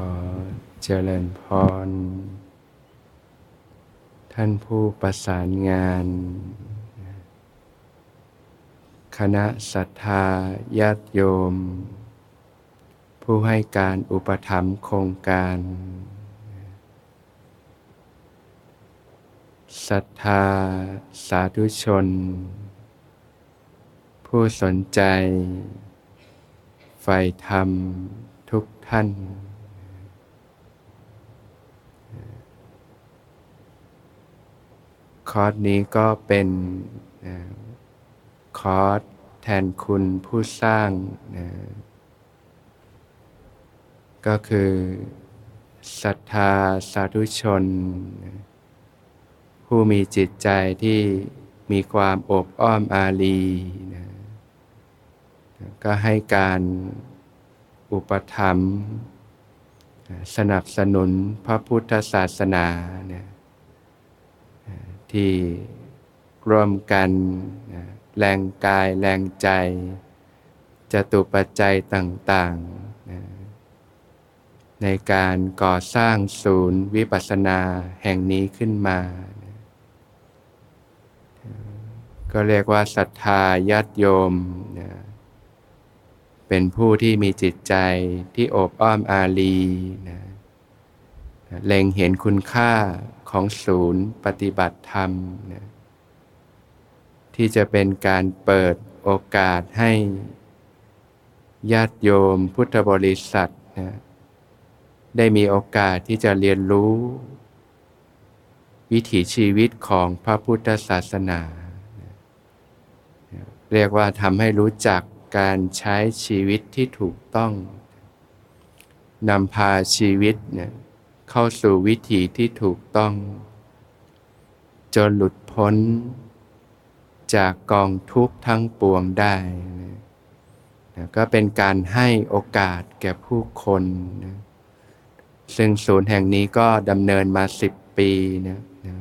[0.00, 0.02] อ
[0.82, 1.42] เจริญพ
[1.86, 1.88] ร
[4.32, 6.06] ท่านผู้ประสานงาน
[9.18, 10.24] คณะศรัทธา
[10.78, 11.20] ญาติโย
[11.52, 11.54] ม
[13.22, 15.58] ผู้ให้การอุปถัมภ์โครงการ
[19.88, 20.44] ศรัทธา
[21.26, 22.06] สาธุชน
[24.26, 25.00] ผู้สนใจ
[27.02, 27.68] ใฝ่ธรรม
[28.50, 29.08] ทุกท่าน
[35.30, 36.48] คอร์สนี้ก็เป็น
[38.58, 39.00] คอร์ส
[39.42, 40.90] แทนคุณผู้สร้าง
[41.36, 41.48] นะ
[44.26, 44.70] ก็คือ
[46.02, 46.52] ศรัทธา
[46.92, 47.64] สาธุชน
[49.66, 50.48] ผู้มีจิตใจ
[50.82, 51.00] ที่
[51.72, 53.40] มีความอบอ้อมอารี
[53.94, 54.06] นะ
[55.84, 56.60] ก็ให้การ
[57.92, 58.72] อุปถัมภ์
[60.36, 61.10] สนับสนุน
[61.46, 62.66] พระพุทธศาสนา
[63.08, 63.26] เนี่ย
[65.12, 65.32] ที่
[66.50, 67.10] ร่วมกัน
[68.18, 69.48] แรงกายแรงใจ
[70.92, 72.80] จตุปัจจัยต่างๆ
[74.82, 77.60] ในการก่อสร้างศูนย์วิปัสสนา
[78.02, 79.00] แห่งนี้ขึ้นมา
[82.32, 84.32] ก็เรียกว่าศรัทธาญาติโยม
[86.48, 87.74] เป็นผู้ที่มีจิตใจ
[88.34, 89.58] ที่โอบอ้อมอารี
[90.08, 90.18] นะ
[91.66, 92.72] เล็งเห็นคุณค่า
[93.30, 95.10] ของศูนย์ปฏิบัติธรรม
[95.52, 95.66] นะ
[97.34, 99.92] ที่จะเป็นการเปิดโอกาสให้
[101.72, 103.96] ญาติโยมพุทธบริษัทนะ
[105.16, 106.94] ได้มีโอกาสที่จะเรียนรู้
[108.92, 111.40] วิถีชีวิตของพระพุทธศาสนา
[113.72, 115.02] เรียกว่าทำให้รู้จัก
[115.38, 117.52] การใช้ชีวิตที่ถูกต้อง
[119.28, 120.72] นำพาชีวิตเนี่ย
[121.30, 123.14] เข้าสู่วิถีที่ถูกต้อง
[124.94, 125.74] จนหลุดพ้น
[127.34, 129.36] จากกองทุกข์ทั้งปวงได้
[130.96, 133.82] นะก็เป็นการให้โอกาสแก่ผู้คน
[134.24, 134.38] นะ
[135.56, 138.10] ซึ่งศูนย์แห่งนี้ก็ดำเนินมาสิบปี
[138.48, 138.96] นะนะ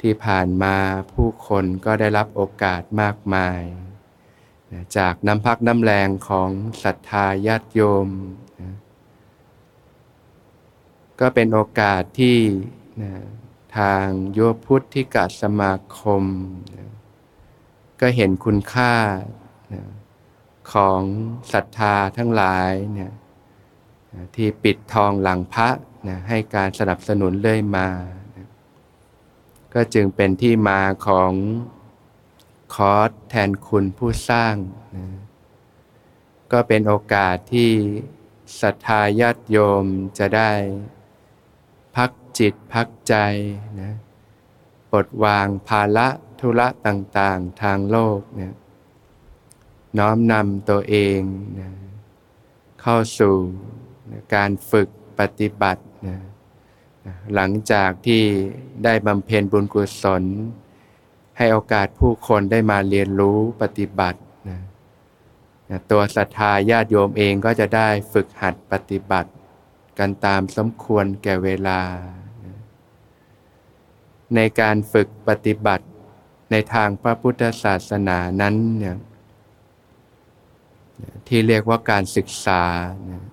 [0.00, 0.76] ที่ผ่านมา
[1.12, 3.60] ผู้คนก็ได้รับโอกาสมากมาย
[4.96, 6.50] จากน้ำพักน้ำแรงของ
[6.82, 8.08] ศรัทธาญาติโยม
[11.20, 12.38] ก็เป็นโอกาสที่
[13.02, 13.12] นะ
[13.78, 16.22] ทางโยพุทธิกสมาคม
[16.74, 16.90] นะ
[18.00, 18.94] ก็เห็นคุณค่า
[19.74, 19.82] นะ
[20.72, 21.02] ของ
[21.52, 23.12] ศรัทธาทั้งหลายนะ
[24.34, 25.68] ที่ปิดทองหลังพระ
[26.08, 27.88] นะให้การสนับสนุนเรื่อยมา
[28.36, 28.48] นะ
[29.74, 31.32] ก็จึงเป็นที่มาของ
[32.74, 34.54] คอร์สแทนคุณผู้สร้าง
[34.96, 35.06] นะ
[36.52, 37.70] ก็เป็นโอกาสที่
[38.60, 39.84] ศรัทธาญาติโยม
[40.18, 40.52] จะได้
[41.96, 43.14] พักจิตพักใจ
[43.80, 43.92] นะ
[44.90, 46.08] ปลดวางภาระ
[46.40, 48.54] ธุระต่างๆ ทางโลกเนี่ย
[49.98, 51.20] น้อมนำตัวเอง
[51.58, 51.70] นะ
[52.80, 53.34] เข้าสู่
[54.10, 56.18] นะการฝึกปฏิบัตินะ
[57.34, 58.22] หลังจากที่
[58.84, 60.22] ได้บำเพ็ญบุญกุศล
[61.36, 64.60] ให้โอกาสผู้คนได้มาเรียนรู้ปฏิบัตินะ
[65.70, 69.30] นะตัวศรัทธาญาติโยมเองก็จะได้ฝึกหัดปฏิบัติ
[69.98, 71.80] กันตามสมควรแก่เวลา
[74.34, 75.86] ในการฝึกปฏิบัติ
[76.50, 78.96] ในทางพระพุทธศาสนานั้นเนี่ย
[81.28, 82.62] ที่เรียกว่าการศึกษา
[83.10, 83.24] นะ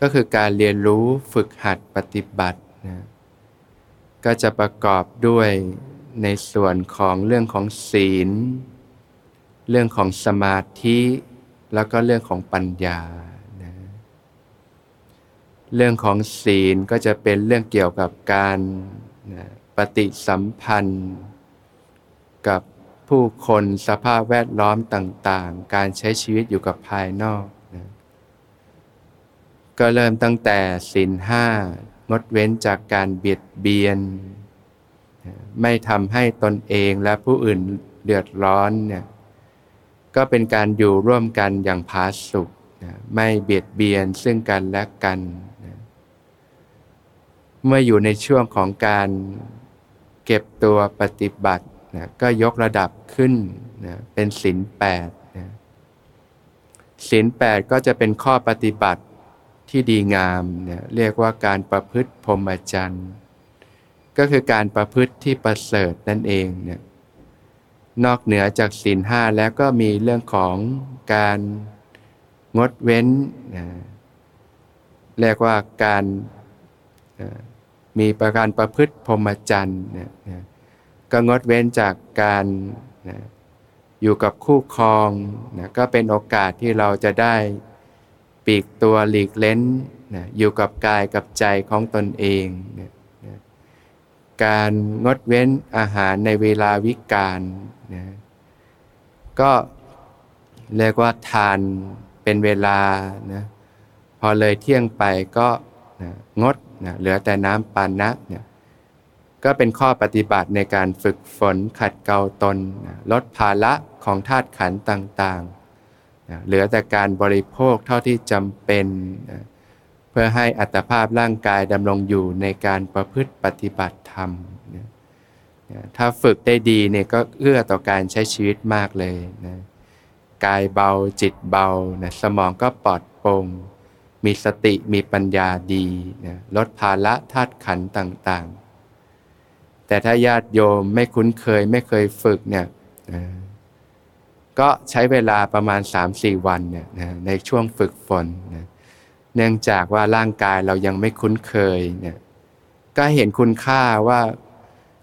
[0.00, 2.98] ก็คือการเรียนรู้ฝึกหัดปฏิบัตินะ
[4.24, 5.50] ก็จะประกอบด้วย
[6.22, 8.30] ในส่วนของเรื่องของศีล
[9.70, 11.00] เรื่องของสมาธิ
[11.74, 13.00] แล้วก็เรื่องของปัญญา
[15.76, 18.58] เรื่องของศีลก็จะเป็นเรื่องเกี่ยวกับการ
[19.76, 21.12] ปฏิสัมพันธ์
[22.48, 22.62] กับ
[23.08, 27.44] ผู้คนสภาพแวดล้อมต่างๆ การใช้ชีวิตอยู่กับภายนอก
[27.74, 27.90] นะ
[29.78, 30.58] ก็เริ่มตั้งแต่
[30.92, 31.46] ศีลห้า
[32.10, 33.98] งดเว้นจากการเบียดเบียน
[35.62, 37.60] ไม่ทำให้ตนเองและผู้อื่น
[38.04, 39.04] เดือดร้อนเนี่ย
[40.16, 42.48] ก็เป็นการอยู่ร่วมกันอย่างผาสุก
[42.84, 45.18] นะไม่เบียดเบียนซึ่งกันและกัน
[47.66, 49.08] เมื่ออยู่ในช่วงของการ
[50.24, 51.66] เก็บตัวปฏิบัติ
[51.96, 53.32] นะก็ยกระดับขึ้น
[53.86, 55.52] นะเป็นศีลแปดนะ
[57.08, 59.02] ศีลแปดก็จะเป็นข้อปฏิบัติ
[59.70, 63.08] ที่ดีงามเนี่ยเรียกว่าการประพฤติพรหมจรรย์
[64.18, 66.80] ก็คือการประพฤติที่ประเสริฐนั่นเองนี่ย
[68.04, 70.56] นอกเหนือจากศีลห้าแล้วก็มีเรื่องของ
[71.14, 71.38] การ
[72.58, 73.06] งดเว้น
[73.56, 73.66] นะ
[75.20, 76.04] เรียกว่าการ
[77.98, 80.10] มีประการประพฤติพรหมจรรย์นะ
[81.12, 82.44] ก็งดเว้นจากการ
[83.08, 83.18] นะ
[84.02, 85.10] อยู่กับคู่ครอง
[85.58, 87.34] นะก็เป็นโอกาสที่เราจะได้
[88.46, 89.60] ปีกตัวหลีกเล้น
[90.14, 92.46] นะอยู่กับกายกับใจของตนเอง
[92.78, 92.90] นะ
[93.26, 93.38] นะ
[94.44, 94.72] การ
[95.04, 97.40] งดเว้นอาหารในเวลาวิกาล
[97.94, 98.04] นะ
[99.40, 99.52] ก็
[100.76, 101.58] เรียกว่าทาน
[102.22, 102.80] เป็นเวลา
[103.32, 103.42] นะ
[104.20, 105.02] พอเลยเที่ยงไป
[105.38, 105.48] ก็
[106.02, 106.12] นะ
[106.42, 108.44] งด นะเหลือแต่น้ำปานะเนี่ย
[109.44, 112.56] ก็เป็นข้อปฏิบัติในการฝึกฝนขัดเกลาตน
[112.86, 113.72] นะลดภาระ
[114.04, 118.86] ของธาตุขันธ์ต่างๆนะเหลือแต่การบริโภคเท่าที่จำเป็น
[119.30, 119.42] นะ
[120.10, 124.30] เพื่อให้อัตภาพร่างกายดำรงอยู่ในการประพฤติปฏิบัติธรรม
[124.74, 124.86] นะ
[125.96, 129.60] ถ้าฝึกได้ดีเนี่ยก็เอื้อต่อการใช้ชีวิตมากเลยนะ
[130.44, 130.90] กายเบา
[131.20, 131.68] จิตเบา
[132.02, 133.46] นะสมองก็ปลอดโปร่ง
[134.24, 135.86] มีสติมีปัญญาดี
[136.26, 142.66] นะลดภาระธาตุขันต่างๆ แต่ถ้าญาติโยมไม่คุ้นเคยไม่เคยฝึกเนี่ย
[143.12, 143.22] นะ
[144.58, 145.80] ก็ใช้เวลาประมาณ
[146.12, 148.66] 3-4 วันเนี่ยนะในช่วงฝึกฝนนะ
[149.36, 152.16] เนื่องจากว่าร่างกายเรายังไม่คุ้นเคยเนี่ย
[152.96, 154.20] ก็เห็นคุณค่าว่า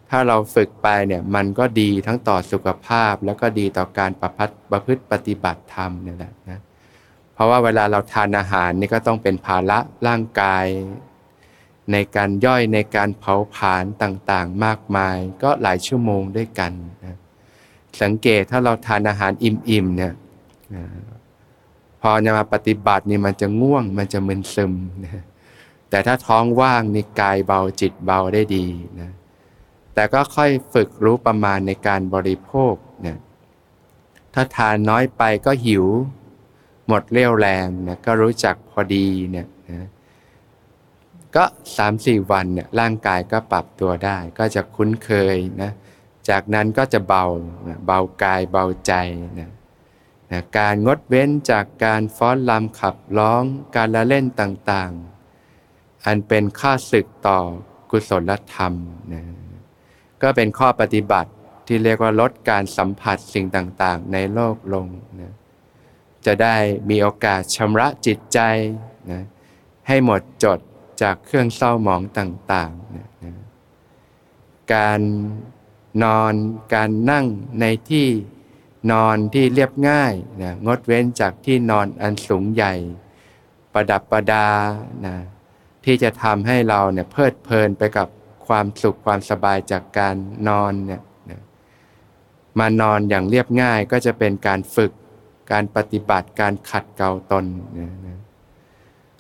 [0.10, 6.60] ถ้าเราฝึกไปเนี่ยมันก็ดีทั้งต่อสุขภาพ แล้วก็ดีต่อการประพฤติประพฤติปฏิบัติธรรมเนี่ยแหละนะ
[7.40, 10.66] ราะว่าเวลาเราทานอาหารนี่ก็ต้องเป็นภาระร่างกาย
[11.92, 16.72] ในการย่อยในการเผาผลาญต่างๆ มากมาย ก็หลายชั่วโมงด้วยกัน
[17.06, 17.18] นะ
[18.02, 20.14] สังเกตถ้าเราทานอาหารอิ่มๆเนี่ย
[22.02, 25.24] พอจะมาปฏิบัตินี่มันจะง่วงมันจะมึนซึมนะ
[25.90, 28.66] แต่ถ้าท้องว่างนี่กายเบาจิตเบาได้ดี
[29.00, 29.12] นะ
[29.94, 33.18] แต่ก็ค่อยฝึกรู้ประมาณในการบริโภคเนี่ย
[34.34, 35.86] ถ้าทานน้อยไปก็หิว
[36.90, 39.88] หมดเรี่ยวแรงนี่ยก็รู้จักพอดีเนี่ยนะ
[41.36, 41.44] ก็
[41.78, 45.72] สามสี่วันเนี่ยร่างกายก็ปรับตัวได้ ก็จะคุ้นเคยนะ
[46.30, 47.26] จากนั้นก็จะเบา
[47.86, 48.94] เบากายเบาใจ
[49.40, 49.50] นะ
[50.32, 53.44] นะการงดเว้นจากการฟ้อนลำขับร้อง
[53.76, 57.40] การละเล่นต่างๆ อันเป็นค่าศึกต่อ
[57.92, 58.74] กุศลธรรม
[59.14, 59.24] นะ
[60.22, 61.32] ก็เป็นข้อปฏิบัติ
[61.68, 64.88] ที่เรียกว่าลดการสัมผัสสิ่งต่างๆ ในโลกลง
[65.22, 65.34] นะ
[66.26, 66.56] จะได้
[66.90, 68.40] มีโอกาสชำระจิตใจ
[69.12, 69.24] นะ
[69.88, 70.60] ให้หมดจด
[71.02, 73.34] จากเครื่องเศร้าหมองต่างๆนะนะ
[74.76, 75.00] การ
[76.04, 76.34] นอน
[76.76, 77.26] การนั่ง
[77.62, 78.08] ในที่
[78.92, 82.74] นอนที่เรียบง่ายนะงดเว้นจากที่นอนอันสูงใหญ่
[83.74, 84.48] ประดับประดา
[85.06, 85.16] นะ
[85.86, 88.08] ที่จะทำให้เราเนี่ยเพลิดเพลินไปกับ
[88.48, 90.16] ความสุขความสบายจากการ
[90.48, 91.02] นอนเนี่ย
[92.60, 94.92] มานอนอย่างเรียบง่ายก็จะเป็นการฝึก
[95.52, 97.46] การปฏิบัติการขัดเกลาตน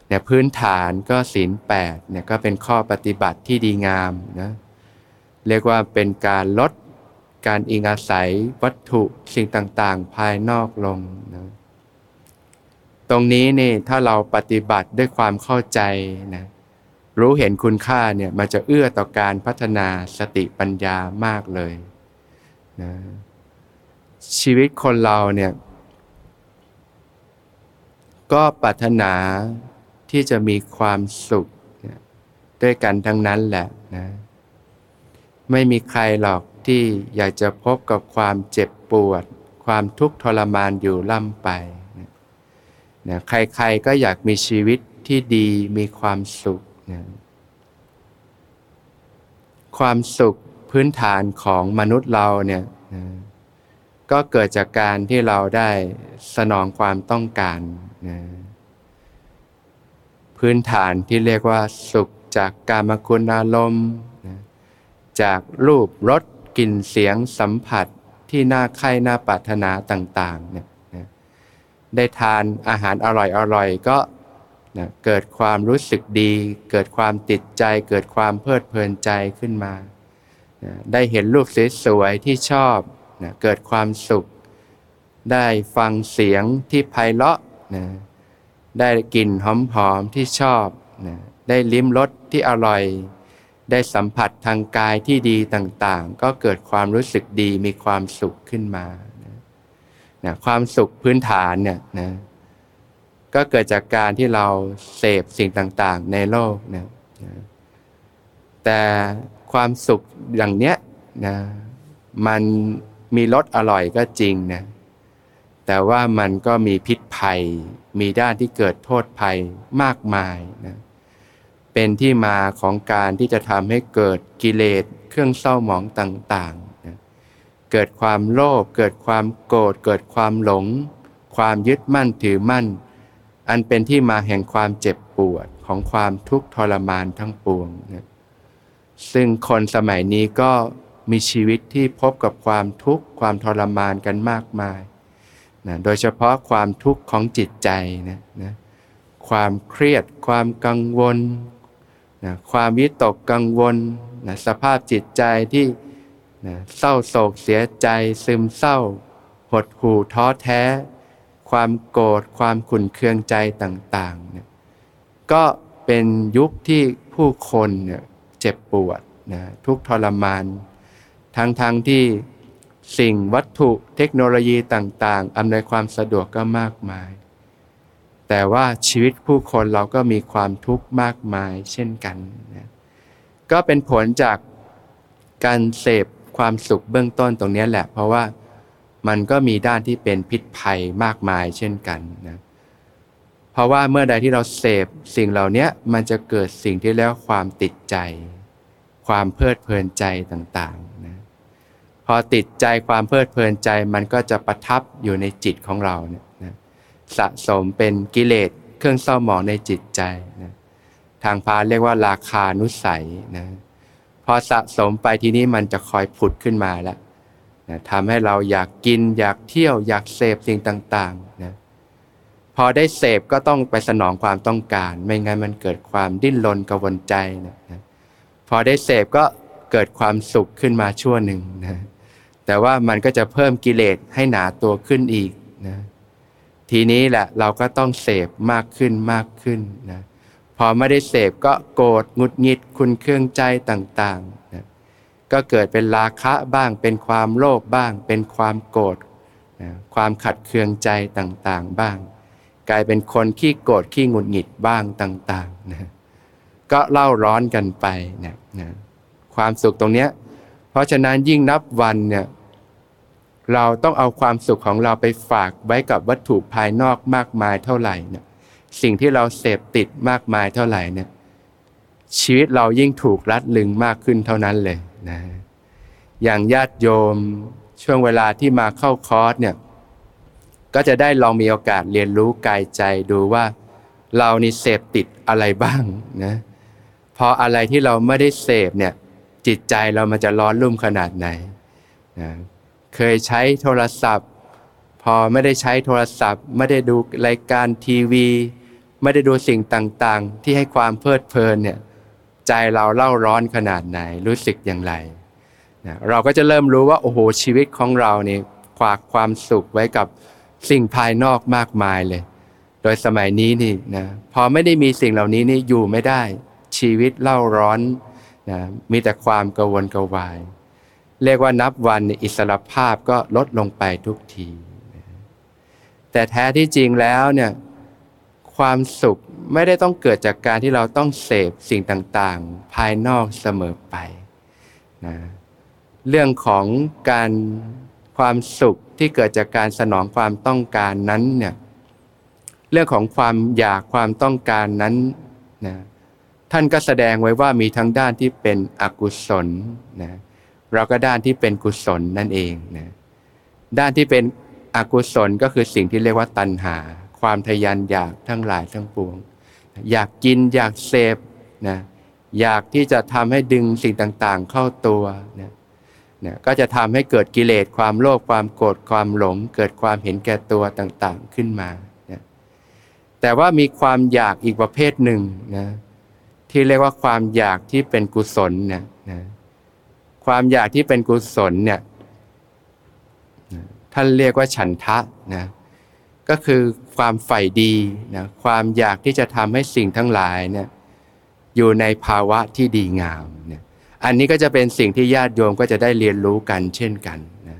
[0.07, 4.51] เนี่ยพื้นฐานก็ศีลแปดเนี่ยก็เป็นข้อปฏิบัติที่ดีงามนะ
[5.47, 6.71] เรียกว่าเป็นการลด
[7.47, 8.29] การอิงอาศัย
[8.61, 9.01] วัตถุ
[9.33, 10.99] สิ่งต่างๆ ภายนอกลง
[11.35, 11.47] นะ
[13.09, 15.81] ตรงนี้นี่ถ้าเราปฏิบัติด้วยความเข้าใจ
[16.35, 16.45] นะ
[17.19, 19.87] รู้เห็นคุณค่าเนี่ยมันจะเอื้อต่อการพัฒนา
[20.17, 21.73] สติปัญญามากเลย
[22.81, 22.91] นะ
[24.39, 25.51] ชีวิตคนเราเนี่ย
[28.33, 29.13] ก็ปรารถนา
[30.11, 30.99] ที่จะมีความ
[31.29, 31.47] สุข
[32.61, 34.05] ด้วยกันทั้งนั้นแหละนะ
[35.51, 36.81] ไม่มีใครหรอกที่
[37.15, 39.23] อยากจะพบกับความเจ็บปวด
[39.65, 41.49] ความทุกข์ทรมานอยู่ล่ำไป
[43.09, 46.61] นะใครๆก็อยากมีชีวิตที่ดีมีความสุข
[46.91, 47.01] นะ
[49.77, 50.35] ความสุข
[50.71, 52.63] พื้นฐานของมนุษย์เราเนี่ย
[52.93, 53.03] นะ
[54.11, 55.69] ก็เกิดจากการที่เราได้
[56.35, 57.59] สนองความต้องการ
[58.07, 58.17] นะ
[60.37, 61.61] พื้นฐานที่เรียกว่า
[61.91, 63.87] สุขจากกามคุณอารมณ์
[64.27, 64.37] นะ
[65.21, 66.23] จากรูปรส
[66.57, 67.87] กลิ่นเสียงสัมผัส
[68.29, 71.05] ที่น่าใคร่น่าปรารถนาต่างๆเนี่ยนะ
[71.95, 73.07] ได้ทานอาหารอ
[73.55, 73.97] ร่อยๆก็
[74.77, 76.33] นะเกิดความรู้สึกดี
[76.71, 79.73] เกิดความติดใจ เกิดความเพลิดเพลินใจขึ้นมา
[80.63, 81.47] นะได้เห็นรูป
[81.85, 82.79] สวยๆที่ชอบ
[83.23, 84.25] นะเกิดความสุข
[85.31, 85.45] ได้
[85.75, 87.39] ฟังเสียงที่ไพเราะ
[87.75, 87.85] นะ
[88.79, 89.47] ได้กลิ่นห
[89.89, 90.67] อมๆที่ชอบ
[91.07, 91.17] นะ
[91.49, 92.83] ได้ลิ้มรสที่อร่อย
[93.71, 98.85] ได้สัมผัสทางกายที่ดีต่างๆ ก็เกิดความรู้สึกดีมีความสุขขึ้นมา
[99.23, 99.35] นะ
[100.25, 102.09] นะความสุขพื้นฐานเนี่ยนะ
[103.35, 104.45] ก็เกิดจากการที่เรา
[104.97, 106.89] เสพสิ่งต่างๆ ในโลกนะ
[108.65, 108.81] แต่
[109.51, 110.01] ความสุข
[110.37, 110.75] อย่างเนี้ย
[111.25, 111.35] นะ
[112.27, 112.43] มัน
[113.15, 114.63] มีรสอร่อยก็จริงนะ
[115.65, 117.41] แต่ว่ามันก็มีพิษภัย
[117.99, 119.37] มีด้านที่เกิดโทษภัย
[119.81, 120.77] มากมายนะ
[121.73, 126.97] เป็นที่มาของการที่จะทำให้เกิดกิเลสเครื่องเศร้าหมองต่างๆนะ
[127.71, 130.65] เกิดความโลภ เกิดความโกรธ เกิดความหลง
[131.35, 132.65] ความยึดมั่นถือมั่น
[133.49, 138.07] อันเป็นที่มาแห่งความเจ็บปวดของความทุกข์ทรมานทั้งปวงนะ
[139.13, 140.51] ซึ่งคนสมัยนี้ก็
[141.11, 144.79] มีชีวิตที่พบกับความทุกข์ความทรมานกันมากมาย
[145.67, 147.69] นะโดยเฉพาะความทุกข์ของจิตใจ
[148.09, 148.53] นะนะ
[149.29, 151.17] ความเครียด ความกังวล
[152.25, 153.75] นะความวิตกกังวล
[154.27, 155.23] นะสภาพจิตใจ
[155.53, 155.65] ที่
[156.47, 157.87] นะเศร้าโศกเสียใจ
[158.25, 158.77] ซึมเศร้า
[159.51, 160.61] หดหู่ท้อแท้
[161.49, 164.47] ความโกรธความขุ่นเคืองใจต่างๆนะ
[165.31, 165.43] ก็
[165.85, 166.05] เป็น
[166.37, 166.81] ยุคที่
[167.13, 168.03] ผู้คนเนี่ย
[168.39, 169.01] เจ็บปวด
[169.33, 170.43] นะทุกทรมาน
[171.39, 172.03] ทั้งๆทที่
[172.99, 177.09] สิ่งวัตถุเทคโนโลยีต่างๆ อำนวยความสะดวกก็มากมาย
[178.29, 182.17] แต่ว่าชีวิตผู้คนเราก็มีความทุกข์มากมายเช่นกัน
[182.55, 182.69] นะ
[183.51, 184.37] ก็เป็นผลจาก
[185.45, 186.05] การเสพ
[186.37, 188.23] ความสุขเบื้องต้นตรงนี้แหละ เพราะว่า
[189.07, 192.39] มันก็มีด้านที่เป็นพิษภัยมากมายเช่นกันนะ
[193.53, 197.95] เพราะว่าเมื่อใดที่เราเสพสิ่งเหล่านี้มันจะเกิดสิ่งที่เรียกว่าความติดใจ
[199.07, 200.75] ความเพลิดเพลินใจต่าง
[202.11, 206.55] พอติดใจความเพลิดเพลินใจมันก็จะประทับอยู่ในจิตของเราเนี่ยนะ
[207.17, 208.49] สะสมเป็นกิเลส
[208.79, 210.01] เครื่องเศร้าหมองในจิตใจ
[210.41, 210.53] นะ
[211.23, 213.03] ทางพาเรียกว่าราคานุสัย
[213.37, 213.45] นะ
[214.25, 216.97] พอสะสมไปทีนี้มันจะคอยผุดขึ้นมาแล้ว
[217.69, 221.53] นะทำให้เราอยากกินอยากเที่ยวอยากเสพสิ่งต่างๆนะ
[222.55, 227.13] พอได้เสพก็ต้องไปสนองความต้องการ ไม่งั้นมันเกิดความดิ้นรนกวนใจ
[227.45, 227.81] นะนะ
[228.49, 229.23] พอได้เสพก็
[229.71, 231.81] เกิดความสุขขึ้นมาชั่วหนึ่งนะ
[232.49, 235.31] แต่ว่ามันก็จะเพิ่มกิเลสให้หนาตัวขึ้นอีก
[235.67, 235.77] นะ
[236.71, 239.59] ทีนี้แหละเราก็ต้องเสพมากขึ้นมากขึ้น
[239.91, 240.01] นะ
[240.57, 244.65] พอไม่ได้เสพก็โกรธงุดหงิดคุณเครื่องใจต่างๆนะ
[245.31, 248.97] ก็เกิดเป็นราคะบ้างเป็นความโลภบ้าง เป็นความโกรธ
[249.61, 251.97] นะความขัดเคืองใจต่างๆบ้าง
[252.69, 255.89] กลายเป็นคนขี้โกรธขี้งุดหงิดบ้างต่างๆนะ
[256.71, 257.85] ก็เล่าร้อนกันไป
[258.25, 258.69] นะนะ
[259.35, 260.09] ความสุขตรงเนี้ย
[260.71, 262.25] เพราะฉะนั้นยิ่งนับวันเนี่ย
[263.53, 268.23] เราต้องเอาความสุขของเราไปฝากไว้กับวัตถุภายนอกมากมายเท่าไหร่เนี่ย
[268.81, 271.07] สิ่งที่เราเสพติดมากมายเท่าไหร่เนี่ย
[272.19, 274.77] ชีวิตเรายิ่งถูกรัดลึงมากขึ้นเท่านั้นเลย
[275.09, 275.19] นะ
[276.23, 277.15] อย่างญาติโยม
[277.83, 279.55] ช่วงเวลาที่มาเข้าคอร์สเนี่ย
[280.75, 283.43] ก็จะได้ลองมีโอกาสเรียนรู้กายใจดูว่า
[284.17, 285.81] เรานี่เสพติดอะไรบ้าง
[286.23, 286.35] นะ
[287.17, 288.93] พออะไรที่เราไม่ได้เสพเนี่ย
[289.47, 291.27] จิตใจเรามันจะร้อนรุ่มขนาดไหน
[292.21, 292.31] นะ
[292.95, 294.29] เคยใช้โทรศัพท์
[295.03, 296.95] พอไม่ได้ใช้โทรศัพท์ ไม่ได้ดู
[297.27, 298.27] รายการทีวี
[299.03, 301.77] ไม่ได้ดูสิ่งต่างๆ ที่ให้ความเพลิดเพลินเนี่ย
[302.47, 304.93] ใจเราเล่าร้อนขนาดไหนรู้สึกอย่างไร
[305.85, 308.41] นะเราก็จะเริ่มรู้ว่าโอ้โหชีวิตของเราเนี่ย
[308.81, 310.07] ฝากความสุขไว้กับ
[310.69, 312.21] สิ่งภายนอกมากมายเลย
[312.83, 316.21] โดยสมัยนี้นี่นะพอไม่ได้มีสิ่งเหล่านี้นี่อยู่ไม่ได้
[316.77, 317.79] ชีวิตเล่าร้อน
[318.49, 318.59] นะ
[318.91, 320.37] มีแต่ความกังวลกวาย
[321.23, 324.49] เรียกว่านับวันอิสรภาพก็ลดลงไปทุกที
[326.11, 327.51] แต่แท้ที่จริงแล้วเนี่ย
[328.55, 329.17] ความสุข
[329.53, 333.95] ไม่ได้ต้องเกิดจากการที่เราต้องเสพสิ่งต่างๆ ภายนอกเสมอไป
[335.05, 335.15] นะ
[336.09, 336.65] เรื่องของ
[337.11, 337.31] การ
[338.17, 341.55] ความสุขที่เกิดจากการสนองความต้องการนั้นเนี่ย
[342.71, 344.95] เรื่องของความอยากความต้องการนั้น
[345.67, 345.75] นะ
[346.51, 349.47] ท่านก็แสดงไว้ว่ามีทั้งด้านที่เป็นอกุศล
[350.01, 350.19] นะ
[350.73, 352.91] เราก็ด้านที่เป็นกุศลนั่นเองนะ
[353.79, 354.23] ด้านที่เป็น
[354.75, 356.77] อกุศลก็คือสิ่งที่เรียกว่าตัณหา
[357.19, 359.15] ความทยานอยากทั้งหลายทั้งปวง
[359.91, 361.17] อยากกินอยากเสพ
[361.67, 361.77] นะ
[362.39, 365.03] อยากที่จะทำให้ดึงสิ่งต่างๆ เข้าตัว
[365.41, 365.51] นะ
[366.25, 371.69] นะก็จะทำให้เกิดกิเลสความโลภความโกรธความหลง เกิดความเห็นแก่ตัวต่างๆขึ้นมา
[372.11, 372.21] นะ
[373.21, 375.21] แต่ว่ามีความอยากอีกประเภทหนึ่ง
[375.57, 375.65] นะ
[376.51, 379.21] ที่เรียกว่าความอยากที่เป็นกุศลนี่ยนะ
[380.29, 381.79] ความอยากที่เป็นกุศลเนี่ย
[383.93, 384.97] ท่านเรียกว่าฉันทะ
[385.35, 385.45] นะ
[386.29, 386.61] ก็คือ
[386.97, 387.73] ความใฝ่ดี
[388.15, 390.67] นะความอยากที่จะทำให้สิ่งทั้งหลายเนี่ย
[391.55, 393.61] อยู่ในภาวะที่ดีงามเนี่ย
[394.05, 397.19] อันนี้ก็จะเป็นสิ่งที่ญาติโยมก็จะได้เรียนรู้กันเช่นกัน
[397.49, 397.59] นะ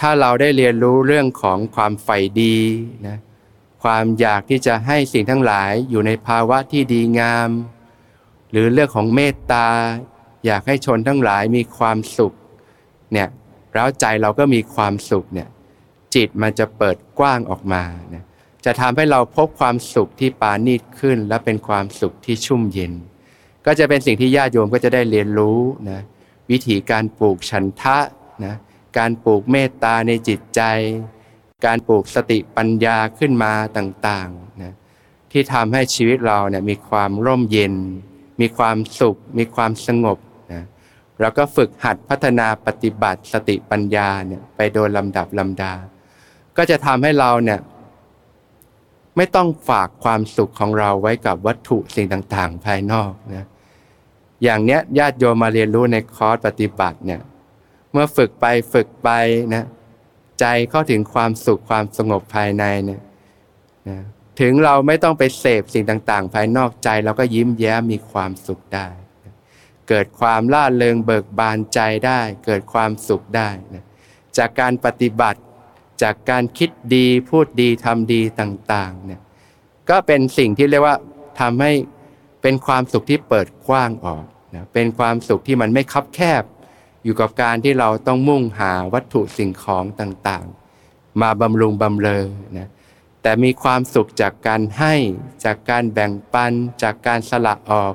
[0.00, 2.56] ถ้าเราได้เรียนรู้เรื่องของความใฝ่ดี
[3.06, 3.16] นะ
[3.82, 7.50] ความอยากที่จะให้สิ่งทั้งหลายอยู่ในภาวะที่ดีงาม
[8.50, 9.66] หรือเรื่องของเมตตา
[10.46, 12.32] อยากให้ชนทั้งหลายมีความสุข
[13.12, 13.28] เนี่ย
[13.74, 15.48] แล้วใจเราก็มีความสุขเนี่ย
[16.14, 18.24] จิตมันจะเปิดกว้างออกมาเนี่ย
[18.64, 22.92] จะทำให้เราพบความสุขที่ปานีตขึ้น และเป็นความสุขที่ชุ่มเย็น
[23.66, 25.60] ก็จะเป็นสิ่งที่ญาติโยมก็จะได้เรียนรู้
[25.90, 26.00] นะ
[26.50, 27.98] วิธีการปลูกฉันทะ
[28.44, 28.54] นะ
[28.98, 30.60] การปลูกเมตตาในจิตใจ
[31.66, 34.74] การปลูกสติปัญญาขึ้นมาต่างๆนะ
[35.32, 37.74] ที่ทำให้ชีวิตเราเนี่ยมีความร่มเย็น
[38.40, 40.18] มีความสุข มีความสงบ
[40.52, 40.64] นะ
[41.20, 45.72] เราก็ฝึกหัดพัฒนาปฏิบัติสติปัญญาเนี่ยไปโดยลำดับลำดา
[46.56, 47.60] ก็จะทำให้เราเนี่ย
[49.16, 53.46] ไม่ต้องฝากความสุขของเราไว้กับวัตถุสิ่งต่าง ๆ ภายนอกนะ
[54.42, 57.20] อย่างเนี้ยญาติโยมมาเรียนรู้ในคอร์สปฏิบัติเนี่ย
[57.92, 59.10] เมื่อฝึกไปฝึกไป
[59.54, 59.66] นะ
[60.40, 63.00] ใจเข้าถึงความสุขความสงบภายในเนี่ย
[63.88, 63.98] นะ
[64.40, 68.86] ถึงเราไม่ต้องไปเสพสิ่งต่าง ๆ ภายนอกใจเราก็ยิ้มแย้มมีความสุขได้
[69.88, 73.84] เกิดความล่าเริงเบิกบานใจได้ เกิดความสุขได้นะ
[74.38, 75.40] จากการปฏิบัติ
[76.02, 79.20] จากการคิดดีพูดดีทำดีต่างๆเนี่ย
[79.90, 80.96] ก็เป็นสิ่งที่เรียกว่า
[81.40, 81.72] ทำให้
[82.42, 84.24] เป็นความสุขที่เปิดกว้างออก
[84.54, 86.42] นะเป็นความสุขที่มันไม่คับแคบ
[87.04, 92.24] อยู่กับการที่เราต้องมุ่งหาวัตถุสิ่งของต่างๆ มาบำรุงบำเรอ
[92.58, 92.68] นะ
[93.22, 94.94] แต่มีความสุขจากการให้
[95.44, 96.52] จากการแบ่งปัน
[96.82, 97.94] จากการสละออก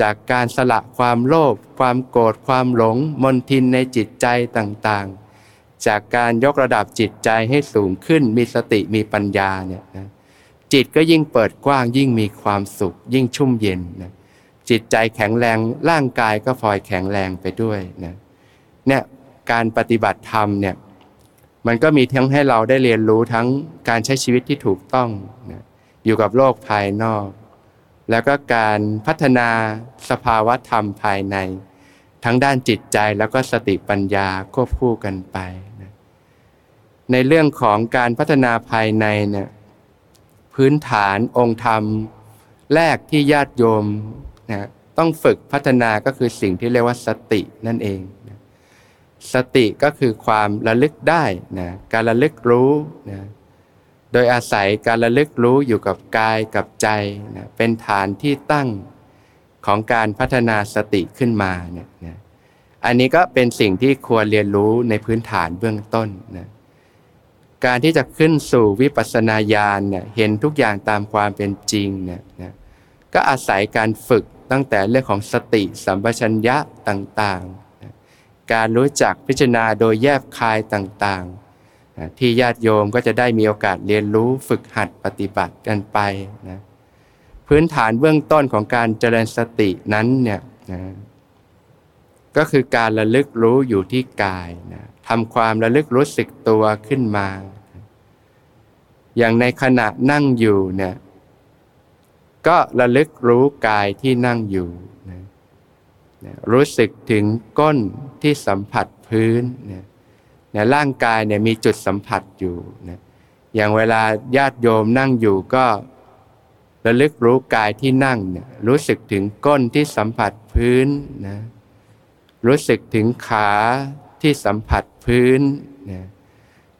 [0.00, 4.26] จากการสละความโลภความโกรธความหลงมนทินในจิตใจ
[4.56, 10.08] ต่างๆ จากการยกระดับจิตใจให้สูงขึ้นมีสติมีปัญญาเนี่ยนะ
[10.72, 14.12] จิตก็ยิ่งเปิดกว้างยิ่งมีความสุข ยิ่งชุ่มเย็นนะ
[14.70, 15.58] จิตใจแข็งแรง
[15.90, 18.14] ร่างกายก็พลอยแข็งแรงไปด้วยนะ
[18.86, 19.02] เนี่ย
[19.50, 20.74] การปฏิบัติธรรมเนี่ย
[21.66, 23.46] มันก็มีทั้งให้เราได้เรียนรู้ทั้ง
[23.88, 25.08] การใช้ชีวิตที่ถูกต้อง
[25.50, 25.62] นะ
[26.04, 27.26] อยู่กับโลกภายนอก
[28.10, 29.48] แล้วก็การพัฒนา
[30.10, 31.36] สภาวะธรรมภายใน
[32.24, 35.38] ทั้งด้านจิตใจแล้วก็สติปัญญาควบคู่กันไป
[35.80, 35.92] นะ
[37.12, 39.48] ในเรื่องของการพัฒนาภายในเนี่ย
[40.54, 41.82] พื้นฐานองค์ธรรม
[42.74, 43.84] แรกที่ญาติโยม
[44.50, 48.38] นะต้องฝึกพัฒนาก็คือสิ่งที่เรียกว่าสตินั่นเองนะ
[49.32, 51.24] สติก็คือความระลึกได้
[51.58, 52.72] นะการระลึกรู้
[53.10, 53.20] นะ
[54.16, 56.88] ดยอาศัยการระลึกรู้อยู่กับกายกับใจ
[57.36, 58.68] นะเป็นฐานที่ตั้ง
[59.66, 62.18] ของการพัฒนาสติขึ้นมาเนี่ยนะ
[62.84, 66.48] อันนี้ก็เป็นสิ่งที่ควรเรียนรู้ในพื้นฐานเบื้องต้นนะ
[67.64, 72.52] การที่จะขึ้นสู่วิปัสสนาญาณเนี่ยเห็นทุกอย่างตามความเป็นจริงเนี่ยนะ
[73.14, 76.56] ก็อาศัยการฝึกตั้งแต่เรื่องของสติสัมปชัญญะ
[76.88, 77.92] ต่างๆนะ
[78.52, 81.45] การรู้จักพิจารณาโดยแยบคายต่างๆ
[82.18, 85.98] ที่ญาติโยมก็จะได้มีโอกาสเรียนรู้ฝึกหัดปฏิบัติกันไป
[86.48, 86.60] นะ
[87.48, 90.40] พื้นฐานเบื้องต้นของการเจริญสตินั้นเนี่ย
[90.72, 90.80] นะ
[92.36, 97.28] ก็คือการระลึกรู้อยู่ที่กายนะทำความระลึกรู้สึกตัวขึ้นมา
[99.16, 100.94] อย่างในขณะนั่งอยู่เนี่ย
[102.46, 104.68] ก็ระลึกรู้กายที่นั่งอยู่
[105.10, 105.20] นะ
[106.52, 107.24] รู้สึกถึง
[107.58, 107.78] ก้น
[108.22, 112.56] ที่สัมผัสพื้นเนี่ยร่างกายเนี่ยมีจุดสัมผัสอยู่
[112.88, 113.00] นะ
[113.54, 114.02] อย่างเวลา
[114.36, 115.66] ญาติโยมนั่งอยู่ก็
[116.86, 120.88] ระลึกรู้กายที่นั่งเนี่ยรู้สึกถึงก้นที่สัมผัสพื้น
[121.26, 121.36] นะ
[122.46, 123.50] รู้สึกถึงขา
[124.22, 125.40] ที่สัมผัสพื้น
[125.90, 126.06] นะ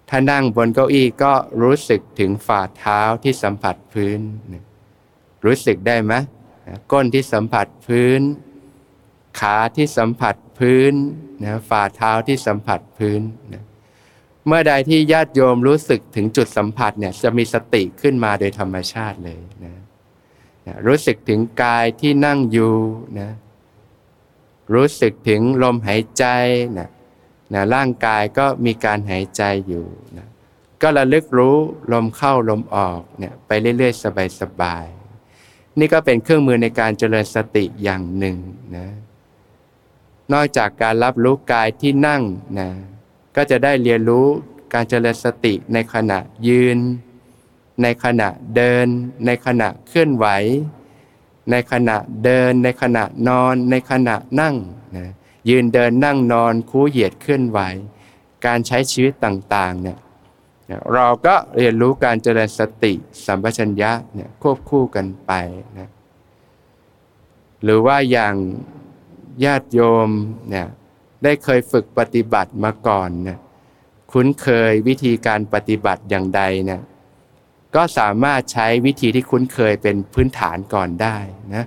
[0.08, 4.20] ถ้านั่งบนเก้าอี้ก็รู้สึกถึงฝ่าเท้าที่สัมผัสพื้น
[4.52, 4.64] นะ
[5.44, 6.14] รู้สึกได้ไหม
[6.92, 8.20] ก้นที่สัมผัสพื้น
[9.40, 10.92] ขาที่สัมผัส พื้น
[11.44, 13.20] นะฝ่าเท้าที่สัมผัสพื้น
[13.52, 13.62] นะ
[14.46, 19.74] เมื่อใดที่ญาติโยมรู้สึกถึงจุดสัมผัสเนี่ยจะมีสติขึ้นมาโดยธรรมชาติเลยนะ
[20.66, 22.74] นะรู้สึกถึงกายที่นั่งอยู่
[23.20, 23.30] นะ
[24.74, 26.24] รู้สึกถึงลมหายใจ
[26.78, 26.88] นะ
[27.54, 30.26] นะร่างกายก็มีการหายใจอยู่นะ
[30.82, 31.56] ก็ระลึกรู้
[31.92, 38.36] ลมเข้าลมออกเนี่ยไปเรื่อย ๆ สบายๆนี่ก็เป็นเครื่องมือในการเจริญสติอย่างหนึ่ง
[38.76, 38.86] นะ
[40.32, 42.22] นอกจากการรับรู้กายที่นั่ง
[42.58, 42.68] นะ
[43.36, 44.26] ก็จะได้เรียนรู้
[44.74, 46.78] การเจริญสติในขณะยืน
[47.82, 48.86] ในขณะเดิน
[49.26, 50.26] ในขณะเคลื่อนไหว
[51.50, 54.54] ในขณะเดิน ในขณะนอน ในขณะนั่ง
[54.96, 55.06] นะ
[55.48, 57.60] ยืนเดินนั่งนอนคู่เหยียดเคลื่อนไหว
[58.46, 59.98] การใช้ชีวิตต่างๆเนี่ย
[60.94, 62.92] เราก็เรียนรู้การเจริญสติ
[63.26, 65.32] สัมปชัญญะเนี่ยควบคู่กันไป
[65.78, 65.88] นะ
[67.62, 68.34] หรือว่าอย่าง
[69.44, 70.08] ญาติโยม
[70.50, 70.66] เนี่ย
[71.22, 73.38] ได้เคยฝึกปฏิบัติมาก่อนเนี่ย
[74.12, 76.82] คุ้นเคยวิธีการปฏิบัติอย่างใดเนี่ย
[77.74, 81.16] ก็สามารถใช้วิธีที่คุ้นเคยเป็นพื้นฐานก่อนได้
[81.54, 81.66] นะ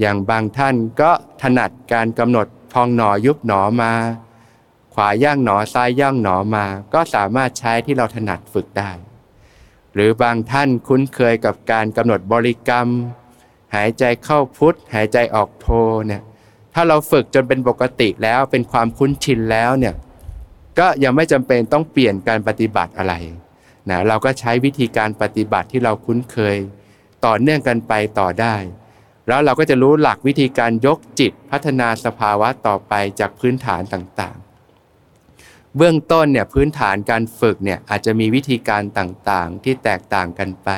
[0.00, 1.10] อย่างบางท่านก็
[1.42, 3.92] ถนัดการกำหนดพองหนอยุบหนอมา
[4.94, 8.90] ขวาย่างหนอซ้ายย่างหนอมา ก็สามารถใช้ที่เราถนัดฝึกได้
[9.94, 12.86] หรือบางท่านคุ้นเคยกับการกำหนดบริกรรม
[13.74, 15.68] หายใจเข้าพุทธหายใจออกโท
[16.06, 16.22] เนี่ย
[16.74, 19.94] ถ้าเราฝึกจนเป็นปกติแล้วเป็นความคุ้นชินแล้วเนี่ย
[20.78, 23.14] ก็ยังไม่จำเป็นต้องเปลี่ยนการปฏิบัติอะไร
[23.90, 26.56] นะเราก็ใช้วิธีการปฏิบัติที่เราคุ้นเคย
[27.24, 28.56] ต่อเนื่องกันไปต่อได้
[29.28, 40.68] แล้วเราก็จะรู้หลักวิธีการยกจิตพัฒนาสภาวะต่อไปจากพื้นฐานต่างๆ เบื้องต้นเนี่ยพื้นฐานการฝึกเนี่ยอาจจะมีวิธีการต่างๆ ที่แตกต่างกันไป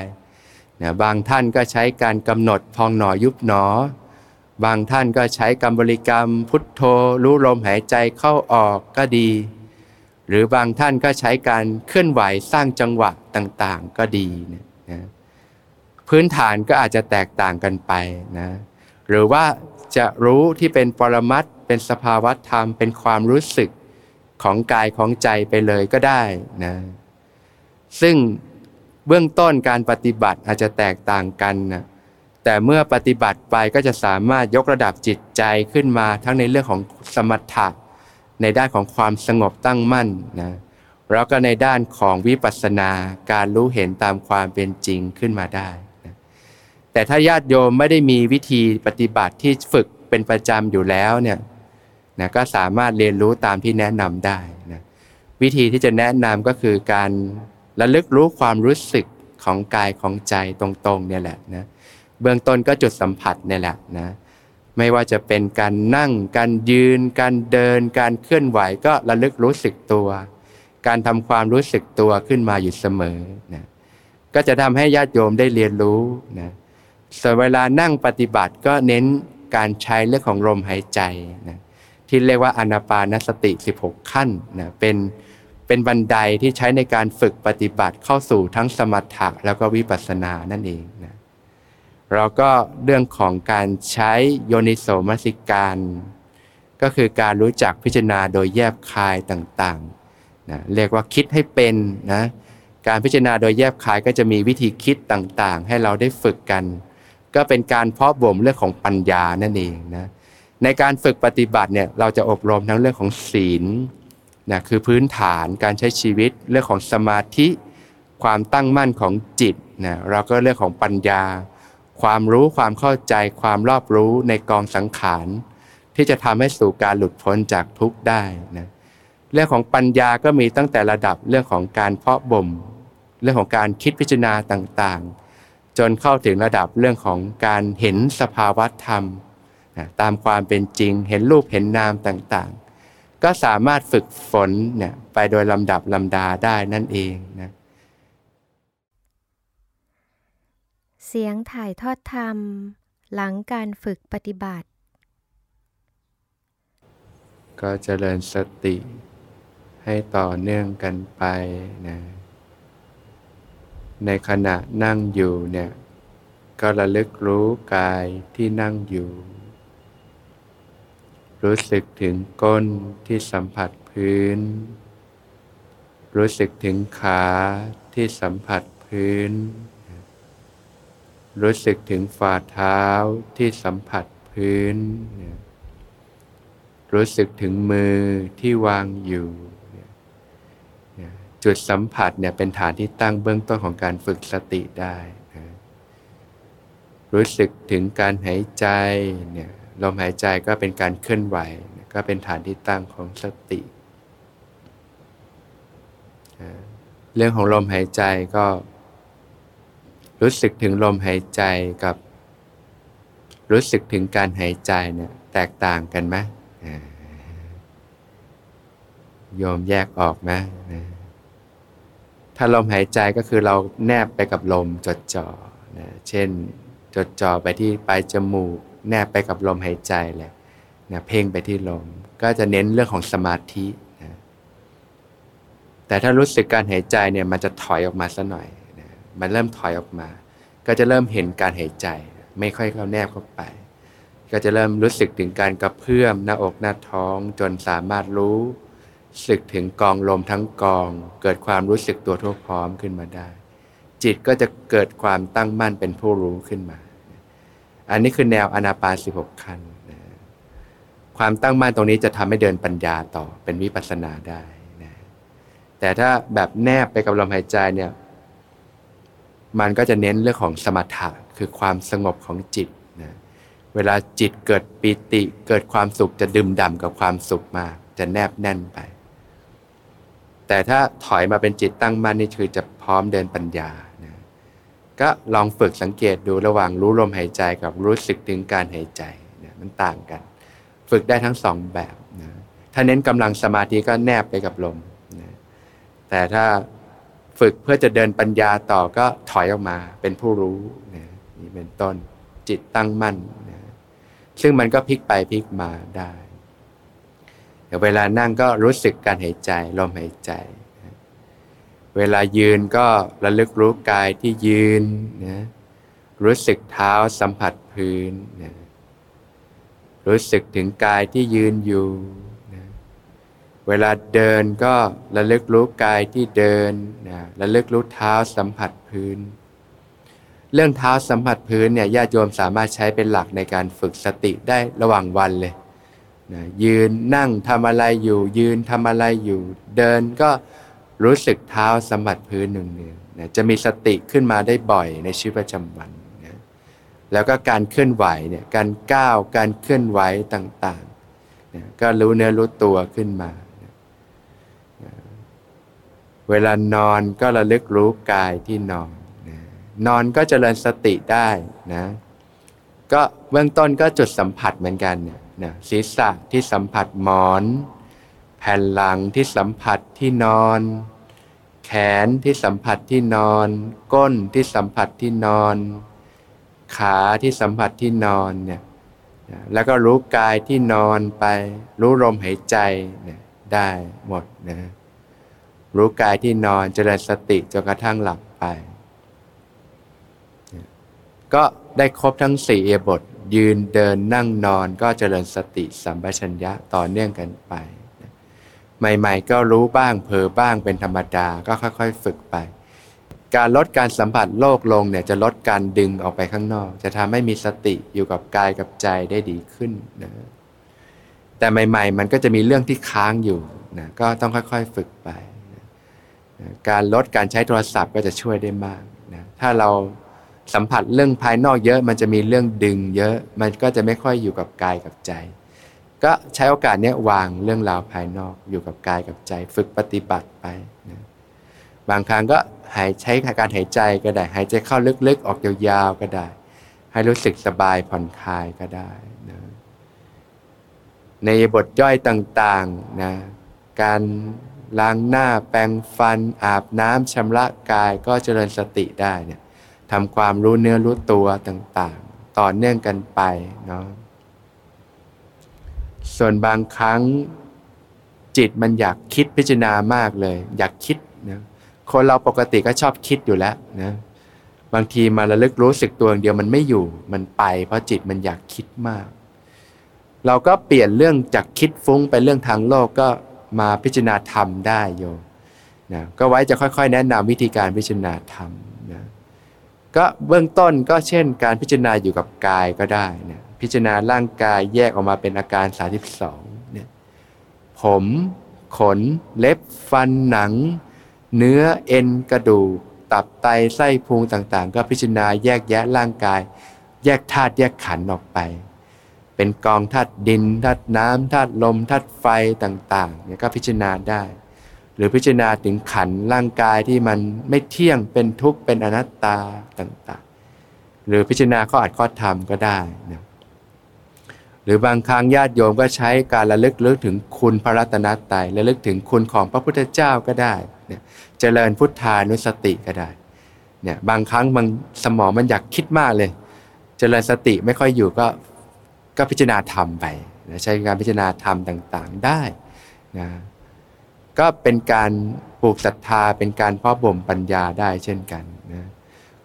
[0.80, 3.64] นะบางท่านก็ใช้การกำหนดพองหนอยุบหนอ
[4.64, 6.80] บางท่านก็ใช้กรรมบริกรรม พุทโธ
[7.22, 9.30] รู้ลมหายใจเข้าออกก็ดี
[10.28, 12.22] หรือบางท่านก็ใช้การเคลื่อนไหว
[12.52, 14.64] สร้างจังหวะต่างๆก็ดีนะ
[16.08, 17.92] พื้นฐานก็อาจจะแตกต่างกันไป
[18.38, 18.48] นะ
[19.08, 19.44] หรือว่า
[19.96, 23.70] จะรู้ที่เป็นปรมัตเป็นสภาวะธรรม เป็นความรู้สึก
[24.42, 26.22] ของกายของใจไปเลยก็ได้
[26.64, 26.74] นะ
[28.00, 28.16] ซึ่ง
[29.06, 31.84] เบื้องต้นการปฏิบัติอาจจะแตกต่างกันนะ
[32.44, 36.80] แต่เมื่อปฏิบัติไปก็จะสามารถยกระดับจิตใจขึ้นมาทั้งในเรื่องของ
[37.14, 37.68] สมถะ
[38.42, 40.08] ในด้านของความสงบตั้งมั่น
[40.40, 40.52] นะ
[41.10, 42.90] แล้วก็ในด้านของวิปัสสนา
[43.32, 45.68] การรู้เห็นตามความเป็นจริงขึ้นมาได้
[46.04, 46.14] นะ
[46.92, 51.38] แต่ถ้าญาติโยมไม่ได้มีวิธีปฏิบัติที่ฝึกเป็นประจำอยู่แล้วเนี่ย
[52.20, 54.38] นะก็สามารถเรียนรู้ตามที่แนะนำได้
[54.72, 54.80] นะ
[55.42, 57.10] วิธีที่จะแนะนำก็คือการ
[57.80, 59.06] ระลึกรู้ความรู้สึก
[59.44, 61.64] ของกายของใจตรงๆเนี่ยแหละนะ
[62.22, 64.08] เบื้องต้นก็จุดสัมผัสเนี่ยแหละนะ
[64.78, 70.08] ไม่ว่าจะเป็นการนั่ง การยืน การเดิน การเคลื่อนไหวก็ระลึกรู้สึกตัว
[70.86, 73.18] การทำความรู้สึกตัวขึ้นมาอยู่เสมอ
[73.54, 73.64] นะ
[74.34, 76.00] ก็จะทำให้ญาติโยมได้เรียนรู้
[76.40, 76.50] นะ
[77.20, 79.04] ส่วนเวลานั่งปฏิบัติก็เน้น
[79.56, 81.00] การใช้เรื่องของลมหายใจ
[81.48, 81.58] นะ
[82.08, 84.28] ที่เรียกว่าอนาปานสติ 16 ขั้น
[84.60, 84.96] นะเป็น
[85.66, 91.14] เป็นบันไดที่ใช้ในการฝึกปฏิบัติเข้าสู่ทั้งสมถะแล้วก็วิปัสสนานั่นเองนะ
[92.12, 92.50] เราก็
[92.84, 94.12] เรื่องของการใช้
[94.48, 95.76] โยนิโสมนสิการ
[96.82, 101.74] ก็คือการรู้จักพิจารณาโดยแยบคายต่างๆนะเรียกว่าคิดให้เป็น
[102.12, 102.22] นะ
[102.88, 106.64] การพิจารณาโดยแยบคายก็จะมีวิธีคิดต่างๆ ให้เราได้ฝึกกัน
[107.34, 110.06] ก็เป็นการเพาะบ่มเรื่องของปัญญานั่นเองนะ
[110.62, 113.64] ในการฝึกปฏิบัติเนี่ยเราจะอบรมทั้งเรื่องของศีล
[114.50, 117.48] นะคือพื้นฐานการใช้ชีวิตเรื่องของสมาธิ
[118.22, 121.22] ความตั้งมั่นของจิตนะเราก็เรื่องของปัญญา
[122.02, 125.26] ความรู้ความเข้าใจความรอบรู้ในกองสังขาร
[125.96, 128.22] ที่จะทำให้สู่การหลุดพ้นจากทุกข์ได้
[128.56, 128.68] นะ
[129.32, 132.48] เรื่องของปัญญาก็มีตั้งแต่ระดับเรื่องของการเพาะบ่ม
[133.22, 139.04] เรื่องของการคิดพิจารณาต่างๆ จนเข้าถึงระดับเรื่องของการเห็นสภาวะธรรม
[139.78, 147.50] นะตามความเป็นจริง เห็นรูปเห็นนามต่างๆ ก็สามารถฝึกฝนเนี่ยไปโดยลำดับลำดาได้นั่นเองนะ
[151.14, 152.38] เสียงถ่ายทอดธรรม
[153.14, 154.68] หลังการฝึกปฏิบัติ
[157.60, 158.76] ก็เจริญสติ
[159.84, 161.22] ให้ต่อเนื่องกันไป
[161.86, 161.98] นะ
[164.04, 165.70] ในขณะนั่งอยู่เนี่ย
[166.60, 168.04] ก็ระลึกรู้กาย
[168.36, 169.10] ที่นั่งอยู่
[171.42, 172.64] รู้สึกถึงก้น
[173.06, 174.38] ที่สัมผัสพื้น
[176.16, 177.24] รู้สึกถึงขา
[177.94, 179.32] ที่สัมผัสพื้น
[181.42, 182.82] รู้สึกถึงฝ่าเท้า
[183.36, 184.76] ที่สัมผัสพื้น
[186.94, 187.98] รู้สึกถึงมือ
[188.40, 189.28] ที่วางอยู่
[191.44, 194.96] จุดสัมผัสเนี่ยเป็นฐานที่ตั้งเบื้องต้นของการฝึกสติได้
[195.34, 195.44] นะ
[197.14, 198.66] รู้สึกถึงการหายใจ
[199.32, 199.50] เนี่ย
[199.82, 201.38] ลมหายใจก็เป็นการเคลื่อนไหว
[201.92, 203.60] ก็เป็นฐานที่ตั้งของสติ
[207.16, 208.02] เรื่องของลมหายใจ
[208.36, 208.44] ก็
[210.22, 211.42] รู้สึกถึงลมหายใจ
[211.84, 211.96] กับ
[213.52, 216.16] รู้สึกถึงการหายใจเนี่ยแตกต่างกันไหม
[219.36, 220.30] โยมแยกออกไหม
[222.36, 223.54] ถ้าลมหายใจก็คือเรา
[223.86, 225.26] แนบไปกับลมจดจ่อ
[225.78, 226.28] นะเช่น
[226.94, 228.58] จดจ่อไปที่ปลายจมูก
[228.88, 230.32] แนบไปกับลมหายใจแหละ
[230.92, 231.84] นะเพ่งไปที่ลม
[232.22, 233.66] ก็จะเน้นเรื่องของสมาธิ
[234.02, 234.16] นะ
[235.86, 238.48] แต่ถ้ารู้สึกการหายใจเนี่ยมันจะถอยออกมาสัหน่อย
[239.20, 240.08] มันเริ่มถอยออกมา
[240.66, 241.86] ก็จะเริ่มเห็นการหายใจ
[242.38, 243.40] ไม่ค่อยเข้าแนบเข้าไป
[244.32, 248.38] ก็จะเริ่มรู้สึกถึงการกระเพื่อมหน้าอกหน้าท้อง จนสามารถรู้
[249.28, 250.88] สึกถึงกองลมทั้งกอง
[251.22, 253.28] เกิดความรู้สึกตัวทั่วพร้อมขึ้นมาได้
[254.02, 256.78] จิตก็จะเกิดความตั้งมั่นเป็นผู้รู้ขึ้นมา
[257.90, 259.60] อันนี้คือแนวอนาปาสิบหกขั้น
[261.18, 264.42] ความตั้งมั่นตรงนี้จะทำให้เดินปัญญาต่อเป็นวิปัสสนาได้
[264.82, 264.92] นะ
[265.78, 267.90] แต่ถ้าแบบแนบไปกับลมหายใจเนี่ย
[269.60, 272.68] มันก็จะเน้นเรื่องของสมถะคือความสงบของจิต
[273.02, 273.14] นะ
[273.74, 278.78] เวลาจิตเกิดปิติเกิดความสุขจะดื่มด่ำกับความสุขมาก จะแนบแน่นไป
[280.48, 283.70] แต่ถ้าถอยมาเป็นจิตตั้งมั่นนี่คือจะพร้อมเดินปัญญา
[284.04, 284.12] นะ
[285.00, 289.02] ก็ลองฝึกสังเกตดูระหว่างรู้ลมหายใจกับรู้สึกถึงการหายใจ
[289.44, 290.20] นะมันต่างกัน
[290.90, 292.30] ฝึกได้ทั้งสองแบบนะ
[292.74, 294.76] ถ้าเน้นกำลังสมาธิก็แนบไปกับลม
[295.20, 295.32] นะ
[296.08, 296.44] แต่ถ้า
[297.42, 300.60] ฝึกเพื่อจะเดินปัญญาต่อก็ถอยออกมาเป็นผู้รู้
[300.94, 301.06] นะ
[301.40, 301.94] นี่เป็นต้น
[302.48, 303.16] จิตตั้งมั่น
[303.50, 303.58] นะ
[304.40, 306.12] ซึ่งมันก็พลิกไปพลิกมาได้
[307.66, 310.32] เดี๋ยวเวลานั่งก็รู้สึกการหายใจลมหายใจ
[310.82, 310.94] นะ
[311.96, 312.86] เวลายืนก็
[313.24, 314.82] ระลึกรู้กายที่ยืน
[315.26, 315.42] นะ
[316.24, 318.52] รู้สึกเท้าสัมผัสพื้นนะ
[320.06, 321.88] รู้สึกถึงกายที่ยืนอยู่
[323.68, 324.74] เวลาเดินก็
[325.16, 326.72] ระลึกรู้กายที่เดิน
[327.08, 329.18] นะระลึกรู้เท้าสัมผัสพื้น
[330.54, 335.54] เรื่องเท้าสัมผัสพื้นเนี่ยญาติโยมสามารถใช้เป็นหลักในการฝึกสติได้ระหว่างวันเลย
[336.32, 339.40] นะยืนนั่งทำอะไรอยู่ ยืนทำอะไรอยู่
[339.76, 340.30] เดินก็
[341.04, 345.90] รู้สึกเท้าสัมผัสพื้นหนึ่งหนึ่งนะจะมีสติขึ้นมาได้บ่อยในชีวิตประจำวัน
[346.24, 346.38] นะ
[347.12, 350.00] แล้วก็การเคลื่อนไหวเนี่ยการก้าวการเคลื่อนไหว
[350.34, 353.30] ต่างๆนะก็รู้เนื้อรู้ตัวขึ้นมา
[356.30, 358.90] เวลานอนก็ระลึกรู้กายที่นอน
[359.28, 359.38] นะ
[359.86, 361.28] นอนก็เจริญสติได้
[361.74, 361.84] นะ
[362.92, 367.44] ก็เบื้องต้นก็จุดสัมผัสเหมือนกันเนี่ยนะศีรษะที่สัมผัสหมอน
[368.38, 370.60] แผ่นหลังที่สัมผัสที่นอน
[371.66, 371.72] แข
[372.06, 373.48] นที่สัมผัสที่นอน
[373.94, 375.56] ก้นที่สัมผัสที่นอน
[376.76, 378.62] ขาที่สัมผัสที่นอนเนี่ย
[379.52, 381.24] แล้วก็รู้กายที่นอนไป
[381.80, 382.56] รู้ลมหายใจ
[383.04, 383.20] เนี่ย
[383.52, 383.68] ได้
[384.06, 384.70] หมดนะ
[385.76, 388.44] รู้กายที่นอนเจริญสติจนกระทั่งหลับไป
[391.34, 391.42] ก็
[391.78, 393.00] ได้ครบทั้งสี่เอบท
[393.34, 397.54] ยืนเดินนั่งนอนก็เจริญสติสัมปชัญญะต่อเนื่องกันไป
[398.78, 402.36] ใหม่ๆ ก็รู้บ้างเผลอบ้างเป็นธรรมดาก็ค่อยๆ ฝึกไป
[403.36, 410.10] การลดการสัมผัสโลกลงเนี่ยจะลดการดึงออกไปข้างนอก จะทำให้มีสติอยู่กับกายกับใจได้ดีขึ้นนะ
[411.38, 413.40] แต่ใหม่ ๆ มันก็จะมีเรื่องที่ค้างอยู่
[413.78, 415.10] นะก็ต้องค่อยๆ ฝึกไป
[416.68, 418.82] การลดการใช้โทรศัพท์ก็จะช่วยได้มาก
[419.14, 419.70] นะถ้าเรา
[420.54, 425.12] สัมผัสเรื่องภายนอกเยอะ มันจะมีเรื่องดึงเยอะ มันก็จะไม่ค่อยอยู่กับกายกับใจ
[426.04, 430.46] ก็ใช้โอกาสนี้วางเรื่องราวภายนอกอยู่กับกายกับใจ ฝึกปฏิบัติไป
[430.90, 431.02] นะ
[431.90, 432.38] บางครั้งก็
[432.76, 436.26] หายใช้การหายใจก็ได้ หายใจเข้าลึกๆ ออกยาวๆก็ได้
[436.92, 438.90] ให้รู้สึกสบายผ่อนคลายก็ได้
[439.30, 439.38] นะ
[441.24, 443.12] ในบทย่อยต่างๆนะ
[443.82, 444.00] การ
[444.78, 449.40] ล้างหน้าแปรงฟัน อาบน้ำชำระกายก็เจริญสติได้เนี่ย
[449.92, 453.20] ทำความรู้เนื้อรู้ตัวต่างๆ ต่อเนื่องกันไป
[453.66, 453.86] เนาะ
[456.16, 457.00] ส่วนบางครั้ง
[458.36, 460.96] จิตมันอยากคิดพิจารณามากเลย อยากคิด
[461.30, 461.42] นะ
[461.90, 463.92] คนเราปกติก็ชอบคิดอยู่แล้วนะ
[464.74, 469.06] บางทีมาระลึกรู้สึกตัวอย่างเดียวมันไม่อยู่มันไป เพราะจิตมันอยากคิดมาก
[470.26, 473.08] เราก็เปลี่ยนเรื่องจากคิดฟุ้งไปเรื่องทางโลกก็
[473.60, 475.04] มาพิจารณาธรรมได้โย
[475.94, 478.50] นะก็ไว้จะค่อยๆ แนะนำวิธีการพิจารณาธรรม
[478.92, 479.04] นะ
[479.96, 485.66] ก็เบื้องต้นก็เช่น การพิจารณาอยู่กับกายก็ได้นะพิจารณาร่างกายแยกออกมาเป็นอาการ
[486.18, 486.88] 32เนี่ย
[487.80, 488.04] ผม
[488.78, 488.98] ขน
[489.38, 489.58] เล็บ
[489.90, 490.52] ฟันหนัง
[491.36, 492.76] เนื้อเอ็นกระดูก
[493.12, 496.40] ตับไตไส้พุงต่างๆ ก็พิจารณาแยกแยะร่างกาย
[497.04, 498.38] แยกธาตุแยกขันธ์ออกไป
[499.42, 502.26] เป็นกองธาตุดินธาตุน้ำธาตุลมธาตุไฟ
[502.62, 504.22] ต่างๆเนี่ยก็พิจารณาได้
[504.96, 509.38] หรือพิจารณาถึงขันธ์ร่างกายที่มันไม่เที่ยงเป็นทุกข์เป็นอนัตตา
[509.78, 512.78] ต่างๆ หรือพิจารณาข้ออัดข้อธรรมก็ได้
[513.10, 513.22] นะ
[514.64, 520.54] หรือบางครั้งญาติโยมก็ใช้การระลึกลึกถึงคุณพระรัตนตรัยระลึกถึงคุณของพระพุทธเจ้าก็ได้
[520.86, 521.00] เนี่ย
[521.40, 523.08] เจริญพุทธานุสติก็ได้
[523.84, 524.66] เนี่ยบางครั้งบาง
[525.04, 526.30] สมองมันอยากคิดมากเลย
[526.98, 528.26] เจริญสติไม่ค่อยอยู่ก็
[529.16, 530.06] ก็พิจารณาธรรมไป
[530.48, 532.40] นะใช้การพิจารณาธรรมต่างๆได้
[533.18, 533.28] นะ
[534.38, 535.10] ก็เป็นการ
[535.62, 538.86] ปลูกศรัทธาเป็นการพาะบ่มปัญญาได้เช่นกันนะ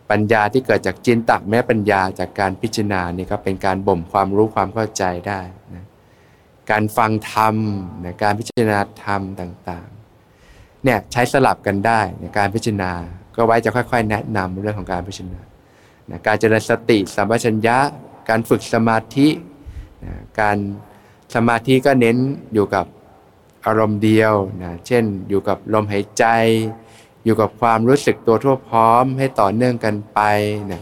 [0.10, 5.42] ปัญญาที่เกิดจากจินตะแม้ปัญญาจากการพิจารณานี่ก็เป็นการบ่มความรู้ความเข้าใจได้
[5.76, 5.84] นะ
[6.72, 7.56] การฟังธรรม
[8.04, 12.92] นะการพิจารณาธรรมต่างๆเนี่ยใช้สลับกันได้ในการพิจารณา
[13.36, 15.42] ก็ไว้จะค่อย ๆ แนะนำเรื่องของการพิจารณา
[16.10, 17.78] นะการเจริญสติสัมปชัญญะ
[18.30, 19.28] การฝึกสมาธิ
[20.06, 20.58] นะการ
[21.36, 22.18] สมาธิก็เน้น
[22.54, 22.86] อยู่กับ
[23.66, 24.34] อารมณ์เดียว
[24.64, 26.26] นะเช่นอยู่กับลมหายใจ
[27.24, 30.20] อยู่กับความรู้สึกตัวทั่วพร้อมให้ต่อเนื่องกันไป
[30.72, 30.82] นะ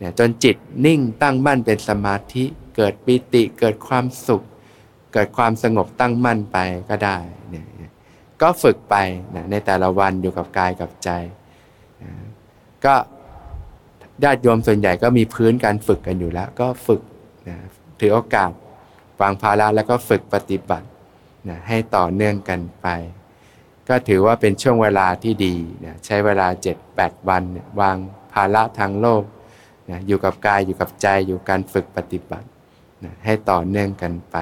[0.00, 2.44] นี่ยจนจิตนิ่งตั้งมั่นเป็นสมาธิ
[2.76, 4.42] เกิดปิติเกิดความสุข
[5.12, 6.58] เกิดความสงบตั้งมั่นไป
[6.90, 7.16] ก็ได้
[7.52, 7.66] นี่ย
[8.42, 8.96] ก็ฝึกไป
[9.34, 11.10] นะในแต่ละวันอยู่กับกายกับใจ
[12.02, 12.12] นะ
[12.84, 12.94] ก็
[14.24, 17.02] ญาติโยมส่วนใหญ่ก็มีพื้นการฝึกกันอยู่แล้ว ก็ฝึก
[17.48, 17.56] นะ
[18.00, 18.50] ถือโอกาส
[19.20, 20.86] วางภาระแล้วก็ฝึกปฏิบัติ
[21.48, 22.86] นะให้ต่อเนื่องกันไป
[23.88, 26.48] ก็ถือว่าเป็นช่วงเวลาที่ดีนะใช้เวลา
[26.88, 27.42] 7-8 วัน
[27.80, 27.96] วาง
[28.32, 29.22] ภาระทางโลก
[29.90, 32.46] นะอยู่กับกายอยู่กับใจอยู่การฝึกปฏิบัติ
[33.04, 34.36] นะให้ต่อเนื่องกันไป